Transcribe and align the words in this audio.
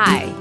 Hi, 0.00 0.32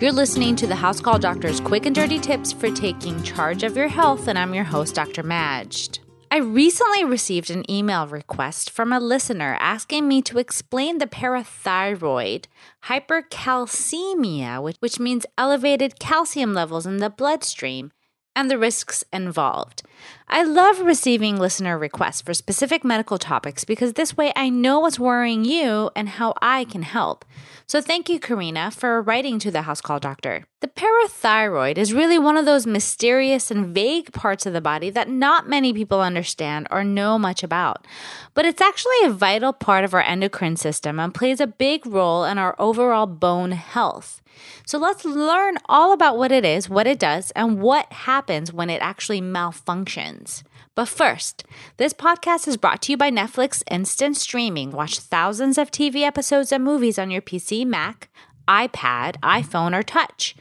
you're 0.00 0.10
listening 0.10 0.56
to 0.56 0.66
the 0.66 0.74
House 0.74 1.00
Call 1.00 1.20
Doctor's 1.20 1.60
quick 1.60 1.86
and 1.86 1.94
dirty 1.94 2.18
tips 2.18 2.52
for 2.52 2.68
taking 2.68 3.22
charge 3.22 3.62
of 3.62 3.76
your 3.76 3.86
health, 3.86 4.26
and 4.26 4.36
I'm 4.36 4.52
your 4.52 4.64
host, 4.64 4.96
Dr. 4.96 5.22
Majd. 5.22 6.00
I 6.32 6.38
recently 6.38 7.04
received 7.04 7.48
an 7.48 7.70
email 7.70 8.08
request 8.08 8.70
from 8.70 8.92
a 8.92 8.98
listener 8.98 9.56
asking 9.60 10.08
me 10.08 10.20
to 10.22 10.40
explain 10.40 10.98
the 10.98 11.06
parathyroid 11.06 12.46
hypercalcemia, 12.86 14.60
which, 14.60 14.78
which 14.80 14.98
means 14.98 15.26
elevated 15.38 16.00
calcium 16.00 16.52
levels 16.52 16.84
in 16.84 16.96
the 16.96 17.08
bloodstream, 17.08 17.92
and 18.36 18.50
the 18.50 18.58
risks 18.58 19.04
involved. 19.12 19.82
I 20.28 20.42
love 20.42 20.80
receiving 20.80 21.36
listener 21.36 21.78
requests 21.78 22.22
for 22.22 22.34
specific 22.34 22.84
medical 22.84 23.18
topics 23.18 23.64
because 23.64 23.92
this 23.92 24.16
way 24.16 24.32
I 24.34 24.48
know 24.48 24.80
what's 24.80 24.98
worrying 24.98 25.44
you 25.44 25.90
and 25.94 26.08
how 26.08 26.34
I 26.40 26.64
can 26.64 26.82
help. 26.82 27.24
So 27.66 27.80
thank 27.80 28.08
you, 28.08 28.18
Karina, 28.18 28.70
for 28.70 29.00
writing 29.02 29.38
to 29.40 29.50
the 29.50 29.62
house 29.62 29.80
call 29.80 29.98
doctor. 29.98 30.46
The 30.64 30.70
parathyroid 30.70 31.76
is 31.76 31.92
really 31.92 32.18
one 32.18 32.38
of 32.38 32.46
those 32.46 32.66
mysterious 32.66 33.50
and 33.50 33.74
vague 33.74 34.14
parts 34.14 34.46
of 34.46 34.54
the 34.54 34.62
body 34.62 34.88
that 34.88 35.10
not 35.10 35.46
many 35.46 35.74
people 35.74 36.00
understand 36.00 36.68
or 36.70 36.82
know 36.82 37.18
much 37.18 37.42
about. 37.42 37.86
But 38.32 38.46
it's 38.46 38.62
actually 38.62 39.04
a 39.04 39.10
vital 39.10 39.52
part 39.52 39.84
of 39.84 39.92
our 39.92 40.00
endocrine 40.00 40.56
system 40.56 40.98
and 40.98 41.12
plays 41.12 41.38
a 41.38 41.46
big 41.46 41.84
role 41.84 42.24
in 42.24 42.38
our 42.38 42.56
overall 42.58 43.04
bone 43.04 43.52
health. 43.52 44.22
So 44.64 44.78
let's 44.78 45.04
learn 45.04 45.58
all 45.66 45.92
about 45.92 46.16
what 46.16 46.32
it 46.32 46.46
is, 46.46 46.70
what 46.70 46.86
it 46.86 46.98
does, 46.98 47.30
and 47.32 47.60
what 47.60 47.92
happens 47.92 48.50
when 48.50 48.70
it 48.70 48.80
actually 48.80 49.20
malfunctions. 49.20 50.44
But 50.74 50.88
first, 50.88 51.44
this 51.76 51.92
podcast 51.92 52.48
is 52.48 52.56
brought 52.56 52.80
to 52.82 52.92
you 52.92 52.96
by 52.96 53.10
Netflix 53.10 53.62
Instant 53.70 54.16
Streaming. 54.16 54.70
Watch 54.70 54.98
thousands 54.98 55.58
of 55.58 55.70
TV 55.70 56.04
episodes 56.04 56.52
and 56.52 56.64
movies 56.64 56.98
on 56.98 57.10
your 57.10 57.20
PC, 57.20 57.66
Mac, 57.66 58.08
iPad, 58.48 59.16
iPhone, 59.20 59.76
or 59.76 59.82
Touch, 59.82 60.34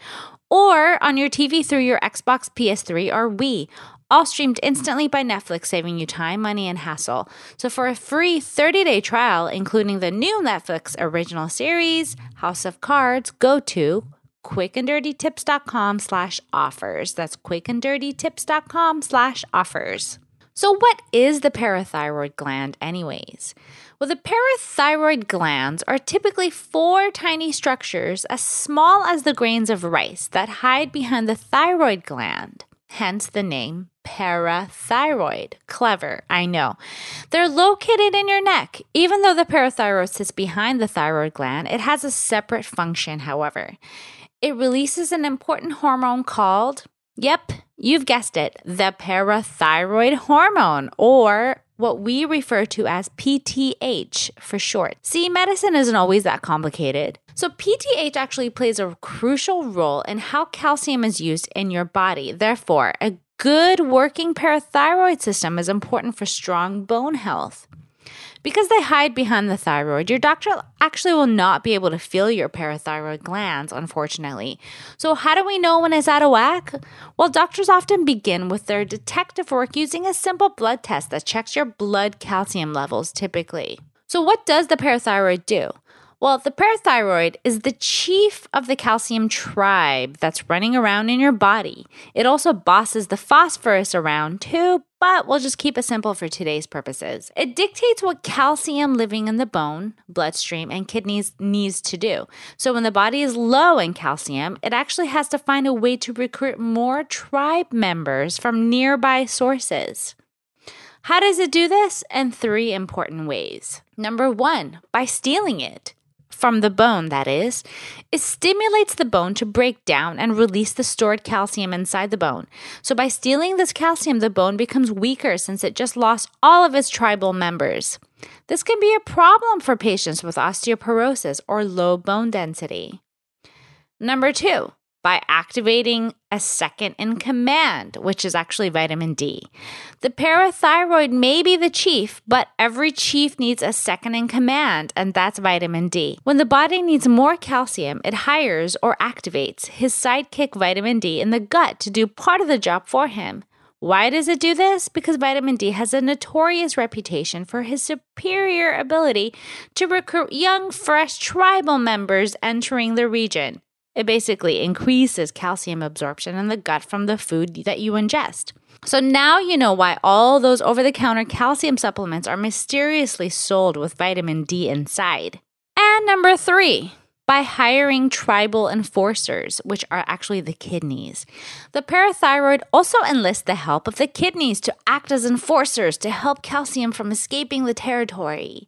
or 0.50 1.02
on 1.04 1.18
your 1.18 1.30
TV 1.30 1.66
through 1.66 1.80
your 1.80 2.00
Xbox, 2.00 2.50
PS3, 2.50 3.14
or 3.14 3.30
Wii. 3.30 3.68
All 4.12 4.26
streamed 4.26 4.60
instantly 4.62 5.08
by 5.08 5.24
Netflix, 5.24 5.66
saving 5.66 5.98
you 5.98 6.06
time, 6.06 6.42
money, 6.42 6.68
and 6.68 6.78
hassle. 6.78 7.28
So, 7.58 7.70
for 7.70 7.88
a 7.88 7.96
free 7.96 8.40
30 8.40 8.84
day 8.84 9.02
trial, 9.02 9.48
including 9.48 10.00
the 10.00 10.12
new 10.12 10.42
Netflix 10.44 10.96
original 11.00 11.50
series, 11.50 12.16
House 12.36 12.66
of 12.66 12.80
Cards, 12.80 13.32
go 13.32 13.60
to 13.60 14.06
quickanddirtytips.com 14.44 16.00
slash 16.00 16.40
offers. 16.52 17.14
That's 17.14 17.36
quickanddirtytips.com 17.36 19.02
slash 19.02 19.46
offers. 19.54 20.20
So, 20.56 20.76
what 20.78 21.02
is 21.12 21.42
the 21.42 21.52
parathyroid 21.52 22.36
gland, 22.36 22.78
anyways? 22.80 23.56
Well, 24.00 24.08
the 24.08 24.16
parathyroid 24.16 25.28
glands 25.28 25.84
are 25.88 25.98
typically 25.98 26.50
four 26.50 27.10
tiny 27.10 27.52
structures 27.52 28.26
as 28.26 28.42
small 28.42 29.04
as 29.04 29.24
the 29.24 29.34
grains 29.34 29.70
of 29.70 29.84
rice 29.84 30.28
that 30.28 30.50
hide 30.50 30.92
behind 30.92 31.28
the 31.28 31.36
thyroid 31.36 32.06
gland, 32.06 32.66
hence 32.90 33.28
the 33.28 33.44
name 33.44 33.90
parathyroid. 34.04 35.54
Clever, 35.68 36.24
I 36.30 36.46
know. 36.46 36.76
They're 37.32 37.50
located 37.50 38.14
in 38.14 38.28
your 38.28 38.44
neck. 38.44 38.82
Even 38.94 39.22
though 39.22 39.34
the 39.34 39.46
parathyroid 39.46 40.10
sits 40.10 40.32
behind 40.32 40.82
the 40.82 40.88
thyroid 40.88 41.34
gland, 41.34 41.68
it 41.68 41.82
has 41.82 42.04
a 42.04 42.12
separate 42.12 42.66
function, 42.66 43.20
however. 43.20 43.78
It 44.42 44.56
releases 44.56 45.12
an 45.12 45.24
important 45.24 45.74
hormone 45.74 46.24
called, 46.24 46.84
yep, 47.16 47.52
you've 47.78 48.06
guessed 48.06 48.38
it, 48.38 48.62
the 48.66 48.94
parathyroid 48.98 50.16
hormone, 50.16 50.90
or 50.98 51.64
what 51.78 52.00
we 52.00 52.26
refer 52.26 52.66
to 52.66 52.88
as 52.88 53.10
PTH 53.10 54.32
for 54.40 54.60
short. 54.60 54.96
See, 55.02 55.30
medicine 55.30 55.76
isn't 55.76 55.96
always 55.96 56.24
that 56.24 56.42
complicated. 56.42 57.20
So, 57.36 57.50
PTH 57.50 58.16
actually 58.16 58.52
plays 58.52 58.80
a 58.80 58.96
crucial 59.02 59.66
role 59.66 60.02
in 60.02 60.20
how 60.20 60.46
calcium 60.46 61.04
is 61.04 61.20
used 61.20 61.50
in 61.56 61.72
your 61.72 61.86
body. 61.86 62.32
Therefore, 62.32 62.94
a 63.02 63.18
good 63.38 63.80
working 63.80 64.34
parathyroid 64.34 65.22
system 65.22 65.58
is 65.58 65.68
important 65.68 66.16
for 66.16 66.26
strong 66.26 66.86
bone 66.86 67.16
health. 67.16 67.68
Because 68.44 68.68
they 68.68 68.82
hide 68.82 69.16
behind 69.16 69.50
the 69.50 69.56
thyroid, 69.56 70.10
your 70.10 70.20
doctor 70.20 70.52
actually 70.82 71.14
will 71.14 71.28
not 71.28 71.64
be 71.64 71.74
able 71.76 71.90
to 71.90 71.98
feel 71.98 72.30
your 72.30 72.50
parathyroid 72.50 73.24
glands, 73.24 73.72
unfortunately. 73.72 74.60
So, 74.98 75.16
how 75.16 75.34
do 75.34 75.46
we 75.46 75.58
know 75.58 75.80
when 75.80 75.94
it's 75.94 76.10
out 76.10 76.22
of 76.22 76.32
whack? 76.32 76.74
Well, 77.16 77.30
doctors 77.30 77.70
often 77.70 78.04
begin 78.04 78.50
with 78.50 78.66
their 78.66 78.84
detective 78.84 79.50
work 79.50 79.78
using 79.78 80.06
a 80.06 80.14
simple 80.14 80.50
blood 80.50 80.84
test 80.84 81.10
that 81.12 81.26
checks 81.26 81.56
your 81.56 81.66
blood 81.66 82.20
calcium 82.20 82.74
levels 82.74 83.14
typically. 83.14 83.80
So, 84.08 84.22
what 84.22 84.46
does 84.46 84.68
the 84.68 84.78
parathyroid 84.78 85.46
do? 85.46 85.72
Well, 86.24 86.38
the 86.38 86.52
parathyroid 86.52 87.36
is 87.44 87.60
the 87.60 87.74
chief 87.74 88.48
of 88.54 88.68
the 88.68 88.78
calcium 88.78 89.28
tribe 89.28 90.20
that's 90.20 90.50
running 90.50 90.74
around 90.74 91.10
in 91.10 91.20
your 91.20 91.34
body. 91.34 91.86
It 92.14 92.26
also 92.26 92.54
bosses 92.54 93.08
the 93.08 93.18
phosphorus 93.18 93.94
around 93.94 94.40
too, 94.40 94.86
but 95.02 95.28
we'll 95.28 95.40
just 95.40 95.58
keep 95.58 95.78
it 95.78 95.84
simple 95.84 96.14
for 96.14 96.30
today's 96.30 96.66
purposes. 96.66 97.30
It 97.36 97.58
dictates 97.58 98.02
what 98.02 98.24
calcium 98.24 98.94
living 98.94 99.28
in 99.28 99.36
the 99.36 99.46
bone, 99.46 99.96
bloodstream, 100.08 100.72
and 100.72 100.88
kidneys 100.88 101.34
needs 101.40 101.82
to 101.82 101.98
do. 101.98 102.26
So 102.56 102.74
when 102.74 102.84
the 102.84 102.90
body 102.90 103.22
is 103.22 103.36
low 103.36 103.78
in 103.78 103.94
calcium, 103.94 104.58
it 104.64 104.72
actually 104.72 105.08
has 105.08 105.28
to 105.28 105.38
find 105.38 105.68
a 105.68 105.74
way 105.74 105.98
to 105.98 106.14
recruit 106.14 106.58
more 106.58 107.04
tribe 107.04 107.74
members 107.74 108.38
from 108.38 108.70
nearby 108.70 109.26
sources. 109.26 110.16
How 111.02 111.20
does 111.20 111.38
it 111.38 111.52
do 111.52 111.68
this? 111.68 112.02
In 112.10 112.32
three 112.32 112.72
important 112.72 113.28
ways. 113.28 113.82
Number 113.98 114.32
one, 114.32 114.80
by 114.94 115.04
stealing 115.04 115.60
it 115.60 115.94
from 116.34 116.62
the 116.62 116.70
bone, 116.70 117.10
that 117.10 117.28
is, 117.28 117.64
it 118.12 118.20
stimulates 118.20 118.96
the 118.96 119.06
bone 119.06 119.34
to 119.36 119.46
break 119.46 119.86
down 119.86 120.20
and 120.20 120.38
release 120.38 120.74
the 120.74 120.84
stored 120.84 121.24
calcium 121.24 121.74
inside 121.74 122.12
the 122.12 122.18
bone. 122.18 122.48
So, 122.82 122.94
by 122.96 123.08
stealing 123.08 123.58
this 123.58 123.72
calcium, 123.72 124.20
the 124.20 124.30
bone 124.30 124.58
becomes 124.58 124.92
weaker 124.92 125.38
since 125.38 125.64
it 125.64 125.76
just 125.76 125.96
lost 125.96 126.30
all 126.42 126.66
of 126.66 126.76
its 126.76 126.90
tribal 126.90 127.32
members. 127.32 128.00
This 128.48 128.64
can 128.64 128.80
be 128.80 128.94
a 128.96 129.00
problem 129.00 129.60
for 129.60 129.76
patients 129.76 130.24
with 130.24 130.36
osteoporosis 130.36 131.40
or 131.48 131.64
low 131.64 131.98
bone 131.98 132.32
density. 132.32 133.02
Number 134.00 134.34
two, 134.34 134.74
by 135.04 135.22
activating 135.28 136.14
a 136.32 136.40
second 136.40 136.96
in 136.98 137.18
command, 137.18 137.98
which 137.98 138.24
is 138.26 138.34
actually 138.34 138.70
vitamin 138.70 139.14
D. 139.14 139.44
The 140.00 140.10
parathyroid 140.10 141.12
may 141.12 141.44
be 141.44 141.58
the 141.58 141.70
chief, 141.70 142.22
but 142.28 142.48
every 142.58 142.92
chief 142.92 143.38
needs 143.38 143.62
a 143.62 143.74
second 143.74 144.16
in 144.16 144.28
command, 144.28 144.94
and 144.96 145.14
that's 145.14 145.40
vitamin 145.40 145.90
D. 145.90 146.18
When 146.24 146.38
the 146.38 146.46
body 146.46 146.82
needs 146.82 147.08
more 147.08 147.36
calcium, 147.36 148.02
it 148.06 148.14
hires 148.14 148.78
or 148.82 148.96
activates 149.02 149.68
his 149.68 149.94
sidekick 149.94 150.56
vitamin 150.56 151.00
D 151.00 151.20
in 151.22 151.30
the 151.30 151.40
gut 151.40 151.80
to 151.82 151.92
do 151.92 152.08
part 152.08 152.42
of 152.42 152.48
the 152.48 152.58
job 152.58 152.88
for 152.88 153.08
him. 153.08 153.44
Why 153.80 154.10
does 154.10 154.30
it 154.30 154.40
do 154.40 154.56
this? 154.56 154.88
Because 154.88 155.18
vitamin 155.18 155.58
D 155.58 155.72
has 155.72 155.94
a 155.94 156.00
notorious 156.00 156.78
reputation 156.78 157.44
for 157.44 157.64
his 157.64 157.84
superior 157.84 158.72
ability 158.72 159.34
to 159.76 159.88
recruit 159.88 160.32
young, 160.32 160.72
fresh 160.72 161.18
tribal 161.18 161.78
members 161.78 162.38
entering 162.42 162.96
the 162.96 163.10
region. 163.10 163.62
It 163.96 164.06
basically 164.06 164.62
increases 164.62 165.32
calcium 165.32 165.84
absorption 165.84 166.36
in 166.36 166.48
the 166.48 166.58
gut 166.58 166.84
from 166.84 167.06
the 167.06 167.18
food 167.18 167.64
that 167.66 167.80
you 167.80 167.94
ingest. 167.94 168.54
So 168.86 169.00
now 169.00 169.40
you 169.40 169.58
know 169.58 169.74
why 169.74 169.98
all 170.04 170.40
those 170.40 170.62
over 170.62 170.84
the 170.84 170.92
counter 170.92 171.24
calcium 171.24 171.78
supplements 171.78 172.28
are 172.28 172.36
mysteriously 172.36 173.30
sold 173.30 173.78
with 173.78 173.94
vitamin 173.94 174.44
D 174.44 174.68
inside. 174.68 175.40
And 175.78 176.06
number 176.06 176.36
three, 176.36 176.94
by 177.26 177.44
hiring 177.44 178.10
tribal 178.10 178.68
enforcers, 178.68 179.62
which 179.64 179.86
are 179.90 180.04
actually 180.08 180.42
the 180.42 180.54
kidneys. 180.54 181.26
The 181.72 181.82
parathyroid 181.82 182.62
also 182.74 182.98
enlists 183.08 183.44
the 183.44 183.56
help 183.56 183.88
of 183.88 183.96
the 183.96 184.08
kidneys 184.08 184.60
to 184.62 184.76
act 184.86 185.12
as 185.12 185.26
enforcers 185.26 185.98
to 186.00 186.10
help 186.10 186.42
calcium 186.42 186.92
from 186.92 187.12
escaping 187.12 187.64
the 187.64 187.74
territory. 187.74 188.68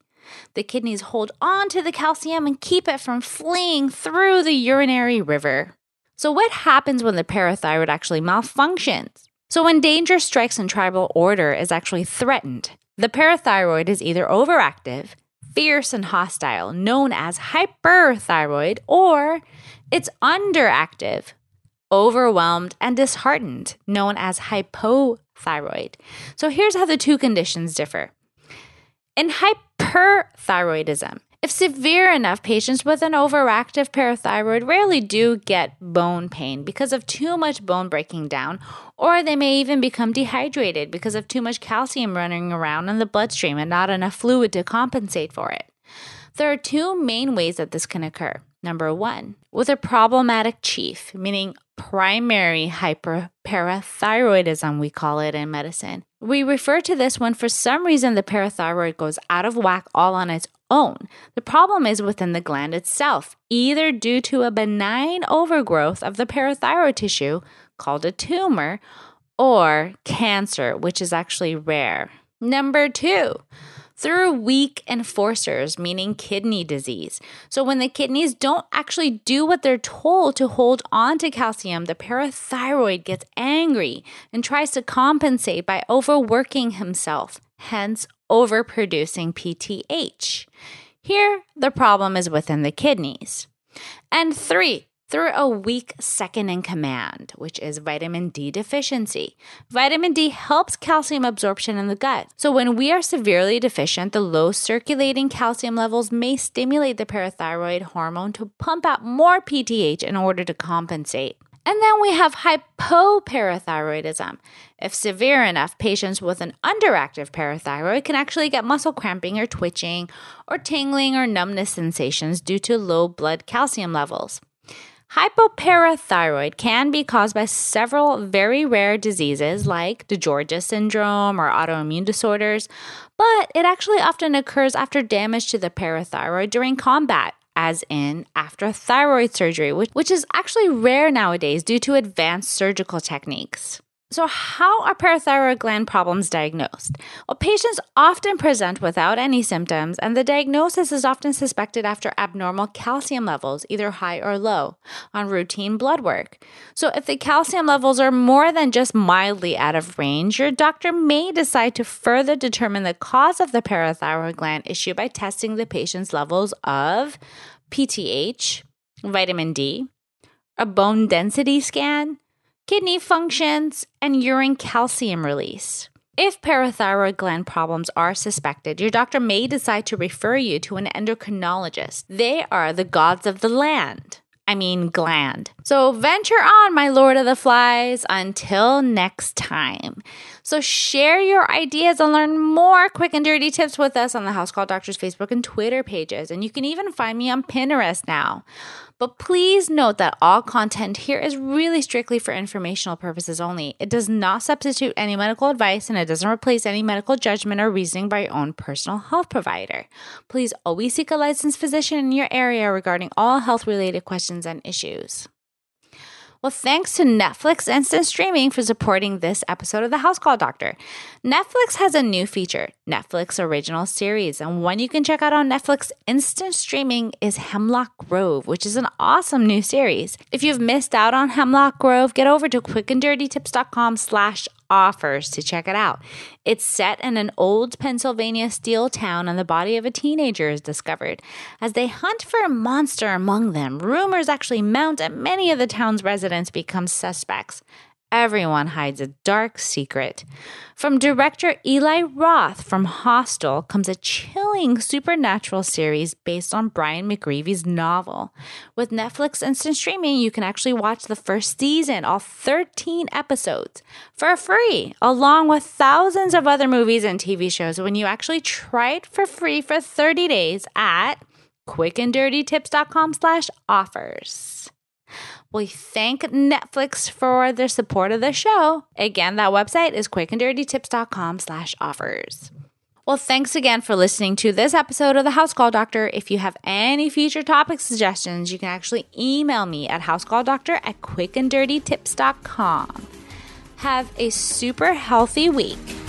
The 0.53 0.63
kidneys 0.63 1.01
hold 1.01 1.31
on 1.41 1.69
to 1.69 1.81
the 1.81 1.91
calcium 1.91 2.45
and 2.47 2.59
keep 2.59 2.87
it 2.87 2.99
from 2.99 3.21
fleeing 3.21 3.89
through 3.89 4.43
the 4.43 4.53
urinary 4.53 5.21
river. 5.21 5.75
So, 6.17 6.31
what 6.31 6.51
happens 6.51 7.03
when 7.03 7.15
the 7.15 7.23
parathyroid 7.23 7.89
actually 7.89 8.21
malfunctions? 8.21 9.27
So, 9.49 9.63
when 9.63 9.81
danger 9.81 10.19
strikes 10.19 10.57
and 10.57 10.69
tribal 10.69 11.11
order 11.13 11.53
is 11.53 11.71
actually 11.71 12.03
threatened, 12.05 12.71
the 12.97 13.09
parathyroid 13.09 13.89
is 13.89 14.01
either 14.01 14.25
overactive, 14.25 15.09
fierce, 15.53 15.93
and 15.93 16.05
hostile, 16.05 16.71
known 16.71 17.11
as 17.11 17.39
hyperthyroid, 17.39 18.79
or 18.87 19.41
it's 19.91 20.09
underactive, 20.21 21.33
overwhelmed, 21.91 22.75
and 22.79 22.95
disheartened, 22.95 23.75
known 23.85 24.15
as 24.17 24.39
hypothyroid. 24.39 25.95
So, 26.37 26.49
here's 26.49 26.75
how 26.75 26.85
the 26.85 26.97
two 26.97 27.17
conditions 27.17 27.73
differ. 27.73 28.11
In 29.17 29.29
hyperthyroidism, 29.85 31.19
if 31.41 31.51
severe 31.51 32.11
enough, 32.11 32.41
patients 32.41 32.83
with 32.83 33.03
an 33.03 33.11
overactive 33.11 33.91
parathyroid 33.91 34.67
rarely 34.67 34.99
do 34.99 35.37
get 35.37 35.77
bone 35.79 36.27
pain 36.27 36.63
because 36.63 36.91
of 36.91 37.05
too 37.05 37.37
much 37.37 37.63
bone 37.63 37.87
breaking 37.87 38.29
down, 38.29 38.59
or 38.97 39.21
they 39.21 39.35
may 39.35 39.59
even 39.59 39.79
become 39.79 40.11
dehydrated 40.11 40.89
because 40.89 41.13
of 41.13 41.27
too 41.27 41.43
much 41.43 41.59
calcium 41.59 42.15
running 42.15 42.51
around 42.51 42.89
in 42.89 42.97
the 42.97 43.05
bloodstream 43.05 43.59
and 43.59 43.69
not 43.69 43.91
enough 43.91 44.15
fluid 44.15 44.51
to 44.53 44.63
compensate 44.63 45.31
for 45.31 45.51
it. 45.51 45.65
There 46.37 46.51
are 46.51 46.57
two 46.57 46.99
main 46.99 47.35
ways 47.35 47.57
that 47.57 47.69
this 47.69 47.85
can 47.85 48.03
occur. 48.03 48.41
Number 48.65 48.91
one, 48.91 49.35
with 49.51 49.69
a 49.69 49.77
problematic 49.77 50.55
chief, 50.63 51.13
meaning 51.13 51.55
primary 51.75 52.67
hyperparathyroidism, 52.67 54.79
we 54.79 54.89
call 54.89 55.19
it 55.19 55.35
in 55.35 55.51
medicine. 55.51 56.03
We 56.19 56.41
refer 56.41 56.81
to 56.81 56.95
this 56.95 57.19
when 57.19 57.35
for 57.35 57.47
some 57.47 57.85
reason 57.85 58.15
the 58.15 58.23
parathyroid 58.23 58.97
goes 58.97 59.19
out 59.29 59.45
of 59.45 59.55
whack 59.55 59.85
all 59.93 60.15
on 60.15 60.31
its 60.31 60.47
own. 60.71 60.97
The 61.35 61.43
problem 61.43 61.85
is 61.85 62.01
within 62.01 62.33
the 62.33 62.41
gland 62.41 62.73
itself, 62.73 63.37
either 63.51 63.91
due 63.91 64.19
to 64.21 64.41
a 64.41 64.49
benign 64.49 65.23
overgrowth 65.27 66.01
of 66.01 66.17
the 66.17 66.25
parathyroid 66.25 66.95
tissue, 66.95 67.41
called 67.77 68.03
a 68.03 68.11
tumor, 68.11 68.79
or 69.37 69.93
cancer, 70.05 70.75
which 70.75 71.03
is 71.03 71.13
actually 71.13 71.55
rare. 71.55 72.09
Number 72.41 72.89
two, 72.89 73.35
through 73.95 74.33
weak 74.33 74.83
enforcers, 74.87 75.79
meaning 75.79 76.15
kidney 76.15 76.63
disease. 76.63 77.19
So, 77.49 77.63
when 77.63 77.79
the 77.79 77.89
kidneys 77.89 78.33
don't 78.33 78.65
actually 78.71 79.21
do 79.25 79.45
what 79.45 79.61
they're 79.61 79.77
told 79.77 80.35
to 80.37 80.47
hold 80.47 80.81
on 80.91 81.17
to 81.19 81.31
calcium, 81.31 81.85
the 81.85 81.95
parathyroid 81.95 83.03
gets 83.03 83.25
angry 83.37 84.03
and 84.33 84.43
tries 84.43 84.71
to 84.71 84.81
compensate 84.81 85.65
by 85.65 85.83
overworking 85.89 86.71
himself, 86.71 87.39
hence, 87.57 88.07
overproducing 88.29 89.33
PTH. 89.33 90.45
Here, 91.01 91.43
the 91.55 91.71
problem 91.71 92.17
is 92.17 92.29
within 92.29 92.63
the 92.63 92.71
kidneys. 92.71 93.47
And 94.11 94.35
three, 94.35 94.87
through 95.07 95.31
a 95.33 95.47
weak 95.47 95.93
second 95.99 96.49
in 96.49 96.61
command, 96.61 97.33
which 97.35 97.59
is 97.59 97.77
vitamin 97.77 98.29
D 98.29 98.51
deficiency. 98.51 99.37
Vitamin 99.69 100.13
D 100.13 100.29
helps 100.29 100.75
calcium 100.75 101.25
absorption 101.25 101.77
in 101.77 101.87
the 101.87 101.95
gut. 101.95 102.27
So, 102.37 102.51
when 102.51 102.75
we 102.75 102.91
are 102.91 103.01
severely 103.01 103.59
deficient, 103.59 104.13
the 104.13 104.21
low 104.21 104.51
circulating 104.51 105.29
calcium 105.29 105.75
levels 105.75 106.11
may 106.11 106.37
stimulate 106.37 106.97
the 106.97 107.05
parathyroid 107.05 107.83
hormone 107.83 108.33
to 108.33 108.51
pump 108.57 108.85
out 108.85 109.05
more 109.05 109.41
PTH 109.41 110.03
in 110.03 110.15
order 110.15 110.43
to 110.43 110.53
compensate. 110.53 111.37
And 111.67 111.81
then 111.81 111.99
we 111.99 112.11
have 112.11 112.35
hypoparathyroidism. 112.35 114.37
If 114.79 114.93
severe 114.93 115.43
enough, 115.43 115.75
patients 115.79 116.21
with 116.21 116.39
an 116.41 116.53
underactive 116.63 117.31
parathyroid 117.31 118.03
can 118.03 118.15
actually 118.15 118.49
get 118.49 118.63
muscle 118.63 118.93
cramping 118.93 119.39
or 119.39 119.47
twitching 119.47 120.07
or 120.47 120.59
tingling 120.59 121.15
or 121.15 121.25
numbness 121.25 121.71
sensations 121.71 122.39
due 122.39 122.59
to 122.59 122.77
low 122.77 123.07
blood 123.07 123.47
calcium 123.47 123.93
levels. 123.93 124.41
Hypoparathyroid 125.11 126.57
can 126.57 126.91
be 126.91 127.03
caused 127.03 127.35
by 127.35 127.45
several 127.45 128.17
very 128.17 128.65
rare 128.65 128.97
diseases 128.97 129.65
like 129.65 130.07
DiGeorge 130.07 130.61
syndrome 130.61 131.39
or 131.39 131.49
autoimmune 131.49 132.03
disorders, 132.03 132.67
but 133.17 133.51
it 133.55 133.65
actually 133.65 133.99
often 133.99 134.35
occurs 134.35 134.75
after 134.75 135.01
damage 135.01 135.49
to 135.51 135.57
the 135.57 135.69
parathyroid 135.69 136.49
during 136.49 136.75
combat, 136.75 137.33
as 137.55 137.83
in 137.89 138.25
after 138.35 138.71
thyroid 138.71 139.33
surgery, 139.33 139.71
which, 139.71 139.91
which 139.93 140.11
is 140.11 140.25
actually 140.33 140.69
rare 140.69 141.09
nowadays 141.09 141.63
due 141.63 141.79
to 141.79 141.93
advanced 141.93 142.51
surgical 142.51 142.99
techniques. 142.99 143.81
So, 144.15 144.27
how 144.27 144.81
are 144.83 144.95
parathyroid 144.95 145.59
gland 145.59 145.87
problems 145.87 146.29
diagnosed? 146.29 146.95
Well, 147.27 147.35
patients 147.35 147.81
often 147.97 148.37
present 148.37 148.79
without 148.81 149.19
any 149.19 149.43
symptoms, 149.43 149.99
and 149.99 150.15
the 150.15 150.23
diagnosis 150.23 150.93
is 150.93 151.03
often 151.03 151.33
suspected 151.33 151.83
after 151.83 152.13
abnormal 152.17 152.67
calcium 152.67 153.25
levels, 153.25 153.65
either 153.67 153.91
high 153.91 154.21
or 154.21 154.39
low, 154.39 154.77
on 155.13 155.27
routine 155.27 155.75
blood 155.75 155.99
work. 155.99 156.41
So, 156.75 156.91
if 156.95 157.07
the 157.07 157.17
calcium 157.17 157.65
levels 157.65 157.99
are 157.99 158.09
more 158.09 158.53
than 158.53 158.71
just 158.71 158.95
mildly 158.95 159.57
out 159.57 159.75
of 159.75 159.99
range, 159.99 160.39
your 160.39 160.49
doctor 160.49 160.93
may 160.93 161.33
decide 161.33 161.75
to 161.75 161.83
further 161.83 162.37
determine 162.37 162.83
the 162.83 162.93
cause 162.93 163.41
of 163.41 163.51
the 163.51 163.61
parathyroid 163.61 164.37
gland 164.37 164.63
issue 164.65 164.93
by 164.93 165.09
testing 165.09 165.57
the 165.57 165.65
patient's 165.65 166.13
levels 166.13 166.53
of 166.63 167.19
PTH, 167.69 168.63
vitamin 169.03 169.51
D, 169.51 169.89
a 170.57 170.65
bone 170.65 171.09
density 171.09 171.59
scan 171.59 172.17
kidney 172.67 172.99
functions, 172.99 173.85
and 174.01 174.23
urine 174.23 174.55
calcium 174.55 175.25
release. 175.25 175.89
If 176.17 176.41
parathyroid 176.41 177.17
gland 177.17 177.45
problems 177.45 177.89
are 177.95 178.15
suspected, 178.15 178.79
your 178.79 178.89
doctor 178.89 179.19
may 179.19 179.47
decide 179.47 179.85
to 179.87 179.97
refer 179.97 180.37
you 180.37 180.59
to 180.61 180.77
an 180.77 180.87
endocrinologist. 180.95 182.05
They 182.07 182.45
are 182.49 182.71
the 182.71 182.85
gods 182.85 183.27
of 183.27 183.41
the 183.41 183.49
land. 183.49 184.21
I 184.47 184.55
mean, 184.55 184.89
gland. 184.89 185.51
So 185.63 185.91
venture 185.91 186.35
on, 186.35 186.73
my 186.73 186.89
Lord 186.89 187.17
of 187.17 187.25
the 187.25 187.35
Flies, 187.35 188.05
until 188.09 188.81
next 188.81 189.35
time. 189.35 190.01
So 190.45 190.61
share 190.61 191.19
your 191.19 191.51
ideas 191.51 191.99
and 191.99 192.13
learn 192.13 192.37
more 192.37 192.87
quick 192.89 193.15
and 193.15 193.25
dirty 193.25 193.49
tips 193.49 193.79
with 193.79 193.97
us 193.97 194.13
on 194.13 194.25
the 194.25 194.33
House 194.33 194.51
Call 194.51 194.67
Doctors 194.67 194.95
Facebook 194.95 195.31
and 195.31 195.43
Twitter 195.43 195.81
pages. 195.81 196.29
And 196.29 196.43
you 196.43 196.51
can 196.51 196.63
even 196.63 196.91
find 196.91 197.17
me 197.17 197.31
on 197.31 197.41
Pinterest 197.41 198.07
now. 198.07 198.45
But 198.99 199.17
please 199.17 199.71
note 199.71 199.97
that 199.97 200.15
all 200.21 200.43
content 200.43 200.97
here 200.97 201.17
is 201.17 201.35
really 201.35 201.81
strictly 201.81 202.19
for 202.19 202.31
informational 202.31 202.95
purposes 202.95 203.41
only. 203.41 203.75
It 203.79 203.89
does 203.89 204.07
not 204.07 204.43
substitute 204.43 204.93
any 204.95 205.15
medical 205.15 205.49
advice 205.49 205.89
and 205.89 205.97
it 205.97 206.05
doesn't 206.05 206.29
replace 206.29 206.67
any 206.67 206.83
medical 206.83 207.15
judgment 207.15 207.59
or 207.59 207.71
reasoning 207.71 208.07
by 208.07 208.25
your 208.25 208.33
own 208.33 208.53
personal 208.53 208.99
health 208.99 209.29
provider. 209.29 209.87
Please 210.27 210.53
always 210.63 210.93
seek 210.93 211.09
a 211.09 211.17
licensed 211.17 211.57
physician 211.57 211.97
in 211.97 212.11
your 212.11 212.27
area 212.29 212.71
regarding 212.71 213.09
all 213.17 213.39
health 213.39 213.65
related 213.65 214.05
questions 214.05 214.45
and 214.45 214.61
issues. 214.63 215.27
Well, 216.45 216.51
thanks 216.51 216.93
to 216.97 217.05
Netflix 217.05 217.67
Instant 217.67 218.05
Streaming 218.05 218.51
for 218.51 218.61
supporting 218.61 219.17
this 219.17 219.43
episode 219.47 219.83
of 219.83 219.89
The 219.89 219.97
House 219.97 220.19
Call 220.19 220.37
Doctor. 220.37 220.77
Netflix 221.25 221.77
has 221.77 221.95
a 221.95 222.03
new 222.03 222.27
feature, 222.27 222.69
Netflix 222.87 223.43
Original 223.43 223.87
Series, 223.87 224.39
and 224.39 224.61
one 224.61 224.77
you 224.77 224.87
can 224.87 225.03
check 225.03 225.23
out 225.23 225.33
on 225.33 225.49
Netflix 225.49 225.91
Instant 226.05 226.53
Streaming 226.53 227.13
is 227.19 227.37
Hemlock 227.37 227.97
Grove, 227.97 228.45
which 228.45 228.63
is 228.63 228.75
an 228.75 228.85
awesome 228.99 229.47
new 229.47 229.63
series. 229.63 230.19
If 230.31 230.43
you've 230.43 230.59
missed 230.59 230.93
out 230.93 231.15
on 231.15 231.29
Hemlock 231.29 231.79
Grove, 231.79 232.13
get 232.13 232.27
over 232.27 232.47
to 232.47 232.61
quickanddirtytips.com 232.61 233.97
slash 233.97 234.47
offers 234.69 235.29
to 235.31 235.43
check 235.43 235.67
it 235.67 235.75
out. 235.75 236.01
It's 236.43 236.65
set 236.65 236.99
in 237.03 237.17
an 237.17 237.31
old 237.37 237.77
Pennsylvania 237.79 238.49
steel 238.49 238.89
town, 238.89 239.27
and 239.27 239.37
the 239.37 239.45
body 239.45 239.77
of 239.77 239.85
a 239.85 239.91
teenager 239.91 240.49
is 240.49 240.61
discovered. 240.61 241.21
As 241.61 241.73
they 241.73 241.87
hunt 241.87 242.23
for 242.23 242.43
a 242.43 242.49
monster 242.49 243.09
among 243.09 243.53
them, 243.53 243.79
rumors 243.79 244.29
actually 244.29 244.61
mount, 244.61 244.99
and 245.01 245.17
many 245.17 245.51
of 245.51 245.59
the 245.59 245.67
town's 245.67 246.03
residents 246.03 246.49
become 246.49 246.87
suspects. 246.87 247.63
Everyone 248.15 248.67
hides 248.67 249.01
a 249.01 249.07
dark 249.25 249.59
secret. 249.59 250.23
From 250.73 250.99
director 250.99 251.55
Eli 251.65 252.01
Roth 252.01 252.61
from 252.61 252.85
Hostel 252.85 253.61
comes 253.63 253.89
a 253.89 253.95
chilling 253.95 254.79
supernatural 254.79 255.63
series 255.63 256.13
based 256.13 256.55
on 256.55 256.69
Brian 256.69 257.09
McGreevy's 257.09 257.65
novel. 257.65 258.33
With 258.73 258.91
Netflix 258.91 259.43
instant 259.43 259.75
streaming, 259.75 260.15
you 260.15 260.31
can 260.31 260.43
actually 260.43 260.71
watch 260.71 261.03
the 261.03 261.17
first 261.17 261.59
season, 261.59 262.05
all 262.05 262.19
13 262.19 263.07
episodes, 263.11 263.83
for 264.13 264.37
free, 264.37 264.93
along 265.01 265.49
with 265.49 265.63
thousands 265.63 266.33
of 266.33 266.47
other 266.47 266.69
movies 266.69 267.03
and 267.03 267.19
TV 267.19 267.51
shows 267.51 267.81
when 267.81 267.95
you 267.95 268.05
actually 268.05 268.39
try 268.39 268.91
it 268.93 269.05
for 269.05 269.25
free 269.25 269.59
for 269.59 269.81
30 269.81 270.29
days 270.29 270.65
at 270.73 271.15
quickanddirtytips.com 271.67 273.13
slash 273.13 273.49
offers. 273.67 274.71
We 275.55 275.65
thank 275.67 276.23
Netflix 276.23 277.09
for 277.09 277.53
their 277.53 277.69
support 277.69 278.11
of 278.11 278.19
the 278.19 278.33
show. 278.33 278.83
Again, 278.97 279.37
that 279.37 279.51
website 279.51 279.93
is 279.93 280.09
quickanddirtytips.com 280.09 281.39
slash 281.39 281.73
offers. 281.79 282.51
Well, 283.05 283.15
thanks 283.15 283.55
again 283.55 283.79
for 283.79 283.95
listening 283.95 284.35
to 284.37 284.51
this 284.51 284.73
episode 284.73 285.15
of 285.15 285.23
the 285.23 285.31
House 285.31 285.53
Call 285.53 285.71
Doctor. 285.71 286.09
If 286.13 286.29
you 286.29 286.39
have 286.39 286.57
any 286.65 287.09
future 287.09 287.41
topic 287.41 287.79
suggestions, 287.79 288.51
you 288.51 288.59
can 288.59 288.67
actually 288.67 289.05
email 289.17 289.65
me 289.65 289.87
at 289.87 290.01
housecalldoctor 290.01 290.81
at 290.83 291.01
quickanddirtytips.com. 291.01 293.07
Have 293.77 294.11
a 294.17 294.29
super 294.31 294.93
healthy 294.93 295.47
week 295.47 296.04